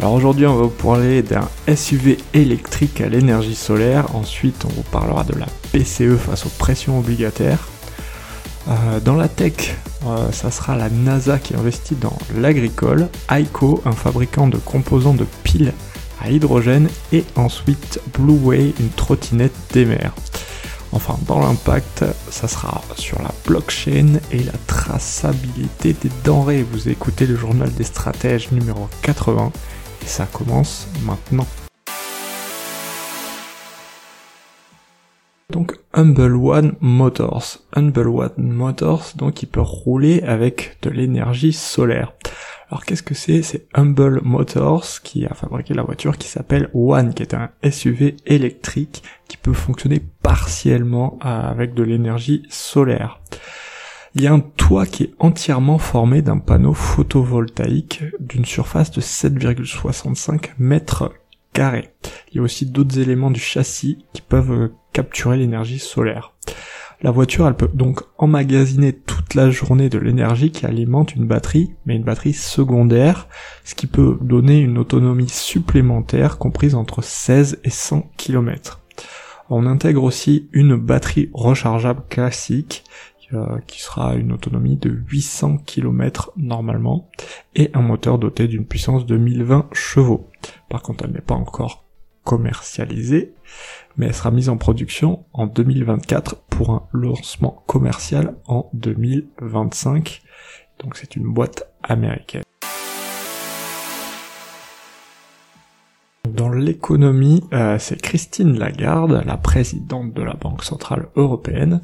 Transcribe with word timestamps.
Alors 0.00 0.14
aujourd'hui 0.14 0.46
on 0.46 0.56
va 0.56 0.62
vous 0.62 0.70
parler 0.70 1.22
d'un 1.22 1.46
SUV 1.76 2.16
électrique 2.32 3.02
à 3.02 3.10
l'énergie 3.10 3.54
solaire, 3.54 4.16
ensuite 4.16 4.64
on 4.64 4.68
vous 4.68 4.82
parlera 4.82 5.24
de 5.24 5.38
la 5.38 5.44
PCE 5.72 6.16
face 6.16 6.46
aux 6.46 6.50
pressions 6.58 6.98
obligataires. 6.98 7.68
Euh, 8.68 8.98
dans 9.00 9.16
la 9.16 9.28
tech, 9.28 9.76
euh, 10.06 10.32
ça 10.32 10.50
sera 10.50 10.74
la 10.74 10.88
NASA 10.88 11.38
qui 11.38 11.54
investit 11.54 11.96
dans 11.96 12.16
l'agricole, 12.34 13.10
ICO, 13.30 13.82
un 13.84 13.92
fabricant 13.92 14.48
de 14.48 14.56
composants 14.56 15.12
de 15.12 15.26
piles 15.42 15.74
à 16.22 16.30
hydrogène, 16.30 16.88
et 17.12 17.24
ensuite 17.36 18.00
Blue 18.18 18.38
Way, 18.42 18.72
une 18.80 18.88
trottinette 18.96 19.52
des 19.74 19.84
mers. 19.84 20.14
Enfin, 20.92 21.18
dans 21.26 21.40
l'impact, 21.40 22.06
ça 22.30 22.48
sera 22.48 22.80
sur 22.96 23.20
la 23.20 23.32
blockchain 23.46 24.18
et 24.32 24.42
la 24.42 24.54
traçabilité 24.66 25.92
des 25.92 26.10
denrées. 26.24 26.64
Vous 26.72 26.88
écoutez 26.88 27.26
le 27.26 27.36
journal 27.36 27.70
des 27.74 27.84
stratèges 27.84 28.50
numéro 28.50 28.88
80 29.02 29.52
et 29.52 29.79
ça 30.06 30.26
commence 30.26 30.88
maintenant. 31.04 31.46
Donc 35.50 35.76
Humble 35.92 36.36
One 36.36 36.76
Motors. 36.80 37.58
Humble 37.74 38.08
One 38.08 38.32
Motors, 38.36 39.12
donc 39.16 39.42
il 39.42 39.46
peut 39.46 39.60
rouler 39.60 40.22
avec 40.22 40.78
de 40.82 40.90
l'énergie 40.90 41.52
solaire. 41.52 42.12
Alors 42.70 42.84
qu'est-ce 42.84 43.02
que 43.02 43.14
c'est? 43.14 43.42
C'est 43.42 43.66
Humble 43.74 44.20
Motors 44.22 45.02
qui 45.02 45.26
a 45.26 45.34
fabriqué 45.34 45.74
la 45.74 45.82
voiture 45.82 46.16
qui 46.16 46.28
s'appelle 46.28 46.70
One, 46.72 47.14
qui 47.14 47.24
est 47.24 47.34
un 47.34 47.50
SUV 47.68 48.16
électrique 48.26 49.02
qui 49.26 49.36
peut 49.36 49.52
fonctionner 49.52 50.00
partiellement 50.22 51.18
avec 51.20 51.74
de 51.74 51.82
l'énergie 51.82 52.44
solaire. 52.48 53.20
Il 54.16 54.22
y 54.22 54.26
a 54.26 54.32
un 54.32 54.40
toit 54.40 54.86
qui 54.86 55.04
est 55.04 55.14
entièrement 55.20 55.78
formé 55.78 56.20
d'un 56.20 56.38
panneau 56.38 56.74
photovoltaïque 56.74 58.02
d'une 58.18 58.44
surface 58.44 58.90
de 58.90 59.00
7,65 59.00 60.50
mètres 60.58 61.14
carrés. 61.52 61.90
Il 62.30 62.36
y 62.36 62.38
a 62.40 62.42
aussi 62.42 62.66
d'autres 62.66 62.98
éléments 62.98 63.30
du 63.30 63.38
châssis 63.38 64.04
qui 64.12 64.20
peuvent 64.20 64.70
capturer 64.92 65.36
l'énergie 65.36 65.78
solaire. 65.78 66.32
La 67.02 67.12
voiture, 67.12 67.46
elle 67.46 67.54
peut 67.54 67.70
donc 67.72 68.02
emmagasiner 68.18 68.92
toute 68.92 69.34
la 69.34 69.50
journée 69.50 69.88
de 69.88 69.98
l'énergie 69.98 70.50
qui 70.50 70.66
alimente 70.66 71.14
une 71.14 71.28
batterie, 71.28 71.72
mais 71.86 71.94
une 71.94 72.02
batterie 72.02 72.34
secondaire, 72.34 73.28
ce 73.64 73.76
qui 73.76 73.86
peut 73.86 74.18
donner 74.20 74.58
une 74.58 74.76
autonomie 74.76 75.28
supplémentaire 75.28 76.36
comprise 76.36 76.74
entre 76.74 77.00
16 77.00 77.60
et 77.62 77.70
100 77.70 78.10
km. 78.16 78.80
On 79.48 79.66
intègre 79.66 80.02
aussi 80.02 80.48
une 80.52 80.76
batterie 80.76 81.30
rechargeable 81.32 82.02
classique 82.08 82.84
euh, 83.32 83.58
qui 83.66 83.80
sera 83.80 84.16
une 84.16 84.32
autonomie 84.32 84.76
de 84.76 84.90
800 84.90 85.58
km 85.58 86.32
normalement 86.36 87.08
et 87.54 87.70
un 87.74 87.82
moteur 87.82 88.18
doté 88.18 88.48
d'une 88.48 88.66
puissance 88.66 89.06
de 89.06 89.16
1020 89.16 89.68
chevaux. 89.72 90.28
Par 90.68 90.82
contre, 90.82 91.04
elle 91.04 91.12
n'est 91.12 91.20
pas 91.20 91.34
encore 91.34 91.84
commercialisée, 92.24 93.34
mais 93.96 94.06
elle 94.06 94.14
sera 94.14 94.30
mise 94.30 94.48
en 94.48 94.56
production 94.56 95.24
en 95.32 95.46
2024 95.46 96.36
pour 96.48 96.70
un 96.70 96.88
lancement 96.92 97.62
commercial 97.66 98.34
en 98.46 98.68
2025. 98.72 100.22
Donc 100.80 100.96
c'est 100.96 101.16
une 101.16 101.32
boîte 101.32 101.68
américaine. 101.82 102.42
Dans 106.28 106.48
l'économie, 106.48 107.42
euh, 107.52 107.78
c'est 107.78 108.00
Christine 108.00 108.58
Lagarde, 108.58 109.22
la 109.26 109.36
présidente 109.36 110.14
de 110.14 110.22
la 110.22 110.34
Banque 110.34 110.62
Centrale 110.62 111.08
Européenne, 111.16 111.80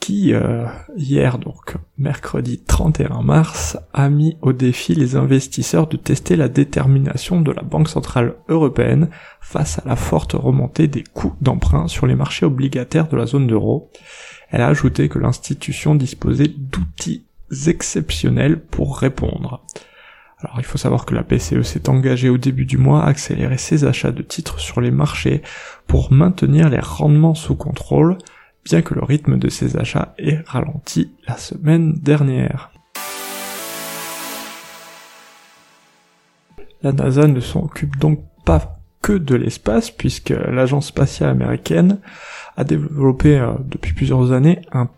qui 0.00 0.32
euh, 0.32 0.64
hier 0.96 1.38
donc 1.38 1.76
mercredi 1.98 2.58
31 2.58 3.22
mars 3.22 3.78
a 3.92 4.08
mis 4.08 4.38
au 4.40 4.52
défi 4.52 4.94
les 4.94 5.14
investisseurs 5.14 5.86
de 5.86 5.98
tester 5.98 6.36
la 6.36 6.48
détermination 6.48 7.42
de 7.42 7.52
la 7.52 7.62
Banque 7.62 7.88
centrale 7.88 8.34
européenne 8.48 9.10
face 9.40 9.78
à 9.78 9.82
la 9.86 9.96
forte 9.96 10.32
remontée 10.32 10.88
des 10.88 11.04
coûts 11.04 11.34
d'emprunt 11.42 11.86
sur 11.86 12.06
les 12.06 12.14
marchés 12.14 12.46
obligataires 12.46 13.08
de 13.08 13.16
la 13.16 13.26
zone 13.26 13.52
euro. 13.52 13.90
Elle 14.50 14.62
a 14.62 14.68
ajouté 14.68 15.08
que 15.08 15.18
l'institution 15.18 15.94
disposait 15.94 16.48
d'outils 16.48 17.26
exceptionnels 17.66 18.58
pour 18.58 18.98
répondre. 18.98 19.62
Alors 20.42 20.56
il 20.58 20.64
faut 20.64 20.78
savoir 20.78 21.04
que 21.04 21.14
la 21.14 21.22
BCE 21.22 21.62
s'est 21.62 21.90
engagée 21.90 22.30
au 22.30 22.38
début 22.38 22.64
du 22.64 22.78
mois 22.78 23.04
à 23.04 23.08
accélérer 23.08 23.58
ses 23.58 23.84
achats 23.84 24.12
de 24.12 24.22
titres 24.22 24.58
sur 24.58 24.80
les 24.80 24.90
marchés 24.90 25.42
pour 25.86 26.10
maintenir 26.12 26.70
les 26.70 26.80
rendements 26.80 27.34
sous 27.34 27.54
contrôle, 27.54 28.16
que 28.78 28.94
le 28.94 29.02
rythme 29.02 29.38
de 29.38 29.48
ses 29.48 29.76
achats 29.76 30.14
ait 30.18 30.38
ralenti 30.46 31.10
la 31.26 31.36
semaine 31.36 31.92
dernière. 31.94 32.70
La 36.82 36.92
NASA 36.92 37.26
ne 37.26 37.40
s'occupe 37.40 37.98
donc 37.98 38.20
pas 38.44 38.78
que 39.02 39.12
de 39.12 39.34
l'espace, 39.34 39.90
puisque 39.90 40.30
l'agence 40.30 40.86
spatiale 40.86 41.30
américaine 41.30 41.98
a 42.56 42.64
développé 42.64 43.38
euh, 43.38 43.52
depuis 43.64 43.92
plusieurs 43.92 44.32
années 44.32 44.60
un 44.72 44.88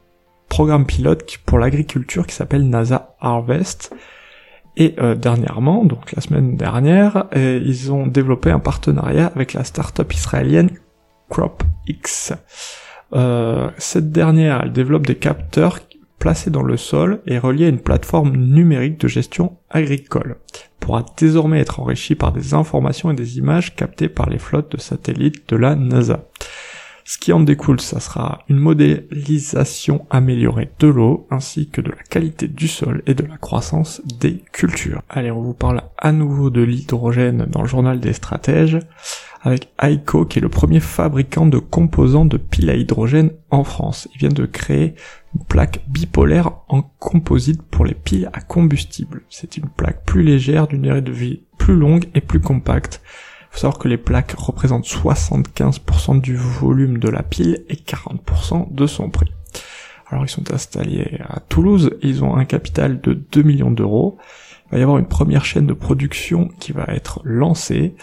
programme 0.48 0.86
pilote 0.86 1.38
pour 1.46 1.58
l'agriculture 1.58 2.26
qui 2.26 2.34
s'appelle 2.34 2.68
NASA 2.68 3.16
Harvest. 3.20 3.94
Et 4.76 4.94
euh, 4.98 5.14
dernièrement, 5.14 5.84
donc 5.84 6.12
la 6.12 6.22
semaine 6.22 6.56
dernière, 6.56 7.26
euh, 7.36 7.60
ils 7.64 7.92
ont 7.92 8.06
développé 8.06 8.50
un 8.50 8.58
partenariat 8.58 9.26
avec 9.34 9.54
la 9.54 9.64
start-up 9.64 10.12
israélienne 10.12 10.70
CropX. 11.28 12.32
Euh, 13.14 13.70
cette 13.78 14.10
dernière, 14.10 14.62
elle 14.62 14.72
développe 14.72 15.06
des 15.06 15.16
capteurs 15.16 15.80
placés 16.18 16.50
dans 16.50 16.62
le 16.62 16.76
sol 16.76 17.20
et 17.26 17.36
reliés 17.36 17.66
à 17.66 17.68
une 17.68 17.80
plateforme 17.80 18.36
numérique 18.36 19.00
de 19.00 19.08
gestion 19.08 19.56
agricole, 19.70 20.36
pourra 20.78 21.04
désormais 21.16 21.58
être 21.58 21.80
enrichi 21.80 22.14
par 22.14 22.32
des 22.32 22.54
informations 22.54 23.10
et 23.10 23.14
des 23.14 23.38
images 23.38 23.74
captées 23.74 24.08
par 24.08 24.30
les 24.30 24.38
flottes 24.38 24.70
de 24.70 24.80
satellites 24.80 25.48
de 25.48 25.56
la 25.56 25.74
NASA. 25.74 26.24
Ce 27.04 27.18
qui 27.18 27.32
en 27.32 27.40
découle, 27.40 27.80
ça 27.80 28.00
sera 28.00 28.42
une 28.48 28.58
modélisation 28.58 30.06
améliorée 30.10 30.70
de 30.78 30.86
l'eau, 30.86 31.26
ainsi 31.30 31.68
que 31.68 31.80
de 31.80 31.90
la 31.90 32.02
qualité 32.08 32.48
du 32.48 32.68
sol 32.68 33.02
et 33.06 33.14
de 33.14 33.24
la 33.24 33.36
croissance 33.38 34.02
des 34.20 34.42
cultures. 34.52 35.02
Allez, 35.08 35.30
on 35.30 35.42
vous 35.42 35.54
parle 35.54 35.82
à 35.98 36.12
nouveau 36.12 36.50
de 36.50 36.62
l'hydrogène 36.62 37.46
dans 37.48 37.62
le 37.62 37.68
journal 37.68 38.00
des 38.00 38.12
stratèges 38.12 38.78
avec 39.42 39.72
Aiko 39.82 40.24
qui 40.24 40.38
est 40.38 40.42
le 40.42 40.48
premier 40.48 40.80
fabricant 40.80 41.46
de 41.46 41.58
composants 41.58 42.24
de 42.24 42.36
piles 42.36 42.70
à 42.70 42.76
hydrogène 42.76 43.32
en 43.50 43.64
France. 43.64 44.08
Il 44.14 44.18
vient 44.18 44.28
de 44.28 44.46
créer 44.46 44.94
une 45.34 45.44
plaque 45.44 45.80
bipolaire 45.88 46.52
en 46.68 46.82
composite 46.82 47.62
pour 47.62 47.84
les 47.84 47.94
piles 47.94 48.30
à 48.32 48.40
combustible. 48.40 49.22
C'est 49.28 49.56
une 49.56 49.68
plaque 49.68 50.04
plus 50.04 50.22
légère, 50.22 50.68
d'une 50.68 50.82
durée 50.82 51.02
de 51.02 51.12
vie 51.12 51.42
plus 51.58 51.76
longue 51.76 52.06
et 52.14 52.20
plus 52.20 52.40
compacte. 52.40 53.02
Faut 53.52 53.58
savoir 53.58 53.78
que 53.78 53.86
les 53.86 53.98
plaques 53.98 54.32
représentent 54.32 54.86
75% 54.86 56.20
du 56.20 56.34
volume 56.34 56.98
de 56.98 57.08
la 57.08 57.22
pile 57.22 57.64
et 57.68 57.76
40% 57.76 58.74
de 58.74 58.86
son 58.86 59.10
prix. 59.10 59.30
Alors 60.10 60.24
ils 60.24 60.30
sont 60.30 60.52
installés 60.52 61.20
à 61.28 61.40
Toulouse, 61.40 61.90
ils 62.02 62.24
ont 62.24 62.34
un 62.34 62.44
capital 62.46 63.00
de 63.00 63.12
2 63.12 63.42
millions 63.42 63.70
d'euros. 63.70 64.18
Il 64.66 64.72
va 64.72 64.78
y 64.78 64.82
avoir 64.82 64.98
une 64.98 65.06
première 65.06 65.44
chaîne 65.44 65.66
de 65.66 65.74
production 65.74 66.48
qui 66.58 66.72
va 66.72 66.84
être 66.88 67.20
lancée 67.24 67.94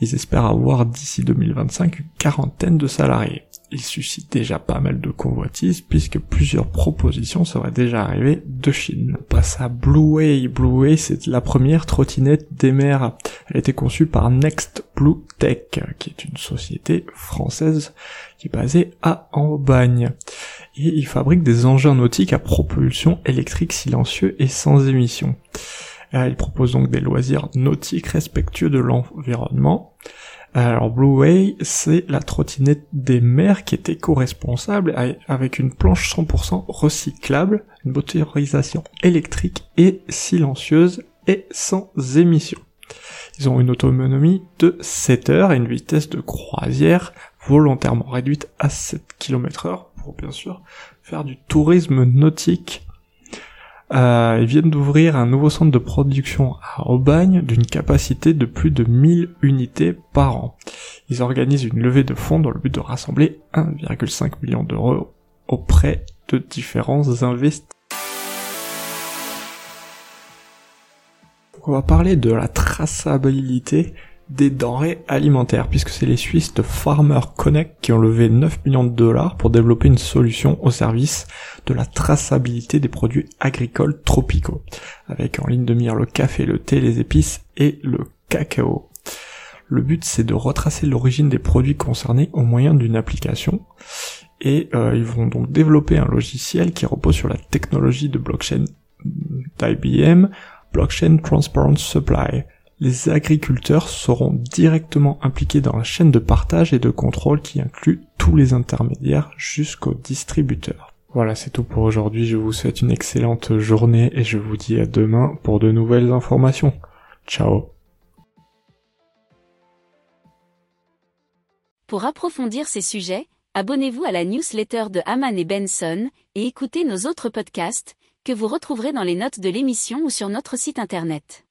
ils 0.00 0.14
espèrent 0.14 0.46
avoir 0.46 0.86
d'ici 0.86 1.24
2025 1.24 1.98
une 1.98 2.06
quarantaine 2.18 2.78
de 2.78 2.86
salariés. 2.86 3.42
Ils 3.70 3.80
suscitent 3.80 4.32
déjà 4.32 4.58
pas 4.58 4.80
mal 4.80 5.00
de 5.00 5.10
convoitises 5.10 5.80
puisque 5.80 6.18
plusieurs 6.18 6.68
propositions 6.68 7.44
seraient 7.44 7.72
déjà 7.72 8.04
arrivées 8.04 8.42
de 8.46 8.70
Chine. 8.70 9.16
On 9.18 9.22
passe 9.24 9.60
à 9.60 9.68
Blueway. 9.68 10.48
Blueway, 10.48 10.96
c'est 10.96 11.26
la 11.26 11.40
première 11.40 11.84
trottinette 11.84 12.46
des 12.52 12.72
mers. 12.72 13.16
Elle 13.48 13.56
a 13.56 13.60
été 13.60 13.72
conçue 13.72 14.06
par 14.06 14.30
Next 14.30 14.84
Blue 14.94 15.16
Tech, 15.38 15.58
qui 15.98 16.10
est 16.10 16.24
une 16.24 16.36
société 16.36 17.06
française 17.14 17.94
qui 18.36 18.48
est 18.48 18.54
basée 18.54 18.90
à 19.02 19.28
Ambagne. 19.32 20.12
Et 20.76 20.88
ils 20.88 21.06
fabriquent 21.06 21.42
des 21.42 21.64
engins 21.66 21.94
nautiques 21.94 22.32
à 22.32 22.38
propulsion 22.38 23.20
électrique 23.24 23.72
silencieux 23.72 24.36
et 24.38 24.48
sans 24.48 24.86
émission. 24.86 25.36
Euh, 26.14 26.28
il 26.28 26.36
propose 26.36 26.72
donc 26.72 26.90
des 26.90 27.00
loisirs 27.00 27.48
nautiques 27.54 28.08
respectueux 28.08 28.70
de 28.70 28.78
l'environnement. 28.78 29.94
Alors 30.54 30.90
Blue 30.90 31.18
Way, 31.18 31.56
c'est 31.60 32.04
la 32.08 32.20
trottinette 32.20 32.86
des 32.92 33.20
mers 33.20 33.64
qui 33.64 33.74
est 33.74 33.88
éco-responsable 33.88 34.94
avec 35.26 35.58
une 35.58 35.72
planche 35.72 36.14
100% 36.14 36.64
recyclable, 36.68 37.64
une 37.84 37.92
motorisation 37.92 38.82
électrique 39.02 39.64
et 39.76 40.02
silencieuse 40.08 41.02
et 41.26 41.46
sans 41.50 41.92
émission. 42.16 42.58
Ils 43.38 43.48
ont 43.48 43.60
une 43.60 43.70
autonomie 43.70 44.42
de 44.58 44.76
7 44.80 45.30
heures 45.30 45.52
et 45.52 45.56
une 45.56 45.68
vitesse 45.68 46.08
de 46.10 46.20
croisière 46.20 47.12
volontairement 47.46 48.08
réduite 48.08 48.48
à 48.58 48.68
7 48.68 49.02
km 49.18 49.66
heure 49.66 49.90
pour 50.02 50.14
bien 50.14 50.32
sûr 50.32 50.60
faire 51.02 51.22
du 51.22 51.36
tourisme 51.48 52.02
nautique. 52.04 52.84
Euh, 53.94 54.38
ils 54.40 54.46
viennent 54.46 54.70
d'ouvrir 54.70 55.16
un 55.16 55.24
nouveau 55.24 55.50
centre 55.50 55.70
de 55.70 55.78
production 55.78 56.56
à 56.76 56.88
Aubagne 56.88 57.40
d'une 57.40 57.64
capacité 57.64 58.34
de 58.34 58.44
plus 58.44 58.70
de 58.70 58.84
1000 58.84 59.30
unités 59.40 59.96
par 60.12 60.36
an. 60.36 60.58
Ils 61.08 61.22
organisent 61.22 61.64
une 61.64 61.80
levée 61.80 62.04
de 62.04 62.14
fonds 62.14 62.40
dans 62.40 62.50
le 62.50 62.58
but 62.58 62.74
de 62.74 62.80
rassembler 62.80 63.40
1,5 63.54 64.32
million 64.42 64.64
d'euros 64.64 65.14
auprès 65.46 66.04
de 66.28 66.38
différents 66.38 67.22
investisseurs. 67.22 67.68
On 71.66 71.72
va 71.72 71.82
parler 71.82 72.16
de 72.16 72.32
la 72.32 72.48
traçabilité 72.78 73.92
des 74.30 74.50
denrées 74.50 75.02
alimentaires, 75.08 75.66
puisque 75.68 75.88
c'est 75.88 76.06
les 76.06 76.16
Suisses 76.16 76.54
de 76.54 76.62
Farmer 76.62 77.18
Connect 77.36 77.78
qui 77.80 77.92
ont 77.92 77.98
levé 77.98 78.28
9 78.28 78.64
millions 78.64 78.84
de 78.84 78.94
dollars 78.94 79.36
pour 79.36 79.50
développer 79.50 79.88
une 79.88 79.98
solution 79.98 80.64
au 80.64 80.70
service 80.70 81.26
de 81.66 81.74
la 81.74 81.84
traçabilité 81.84 82.78
des 82.78 82.88
produits 82.88 83.28
agricoles 83.40 84.00
tropicaux, 84.02 84.62
avec 85.08 85.40
en 85.42 85.48
ligne 85.48 85.64
de 85.64 85.74
mire 85.74 85.96
le 85.96 86.06
café, 86.06 86.46
le 86.46 86.60
thé, 86.60 86.80
les 86.80 87.00
épices 87.00 87.40
et 87.56 87.80
le 87.82 87.98
cacao. 88.28 88.90
Le 89.66 89.82
but 89.82 90.04
c'est 90.04 90.24
de 90.24 90.34
retracer 90.34 90.86
l'origine 90.86 91.28
des 91.28 91.40
produits 91.40 91.76
concernés 91.76 92.30
au 92.32 92.42
moyen 92.42 92.74
d'une 92.74 92.94
application, 92.94 93.62
et 94.40 94.68
euh, 94.72 94.94
ils 94.94 95.04
vont 95.04 95.26
donc 95.26 95.50
développer 95.50 95.98
un 95.98 96.06
logiciel 96.06 96.72
qui 96.72 96.86
repose 96.86 97.16
sur 97.16 97.28
la 97.28 97.38
technologie 97.50 98.08
de 98.08 98.18
blockchain 98.18 98.66
d'IBM, 99.04 100.28
Blockchain 100.72 101.16
Transparent 101.16 101.76
Supply, 101.76 102.44
les 102.80 103.08
agriculteurs 103.08 103.88
seront 103.88 104.32
directement 104.32 105.18
impliqués 105.22 105.60
dans 105.60 105.76
la 105.76 105.82
chaîne 105.82 106.10
de 106.10 106.18
partage 106.18 106.72
et 106.72 106.78
de 106.78 106.90
contrôle 106.90 107.42
qui 107.42 107.60
inclut 107.60 108.02
tous 108.18 108.36
les 108.36 108.52
intermédiaires 108.52 109.30
jusqu'aux 109.36 109.94
distributeurs. 109.94 110.94
Voilà, 111.14 111.34
c'est 111.34 111.50
tout 111.50 111.64
pour 111.64 111.82
aujourd'hui. 111.82 112.26
Je 112.26 112.36
vous 112.36 112.52
souhaite 112.52 112.82
une 112.82 112.90
excellente 112.90 113.58
journée 113.58 114.10
et 114.12 114.22
je 114.22 114.38
vous 114.38 114.56
dis 114.56 114.78
à 114.78 114.86
demain 114.86 115.36
pour 115.42 115.58
de 115.58 115.72
nouvelles 115.72 116.12
informations. 116.12 116.72
Ciao 117.26 117.70
Pour 121.86 122.04
approfondir 122.04 122.68
ces 122.68 122.82
sujets, 122.82 123.26
abonnez-vous 123.54 124.04
à 124.04 124.12
la 124.12 124.24
newsletter 124.24 124.84
de 124.90 125.00
Haman 125.06 125.36
et 125.38 125.46
Benson 125.46 126.10
et 126.34 126.46
écoutez 126.46 126.84
nos 126.84 127.08
autres 127.08 127.30
podcasts 127.30 127.96
que 128.24 128.32
vous 128.32 128.46
retrouverez 128.46 128.92
dans 128.92 129.04
les 129.04 129.14
notes 129.14 129.40
de 129.40 129.48
l'émission 129.48 130.00
ou 130.04 130.10
sur 130.10 130.28
notre 130.28 130.58
site 130.58 130.78
internet. 130.78 131.47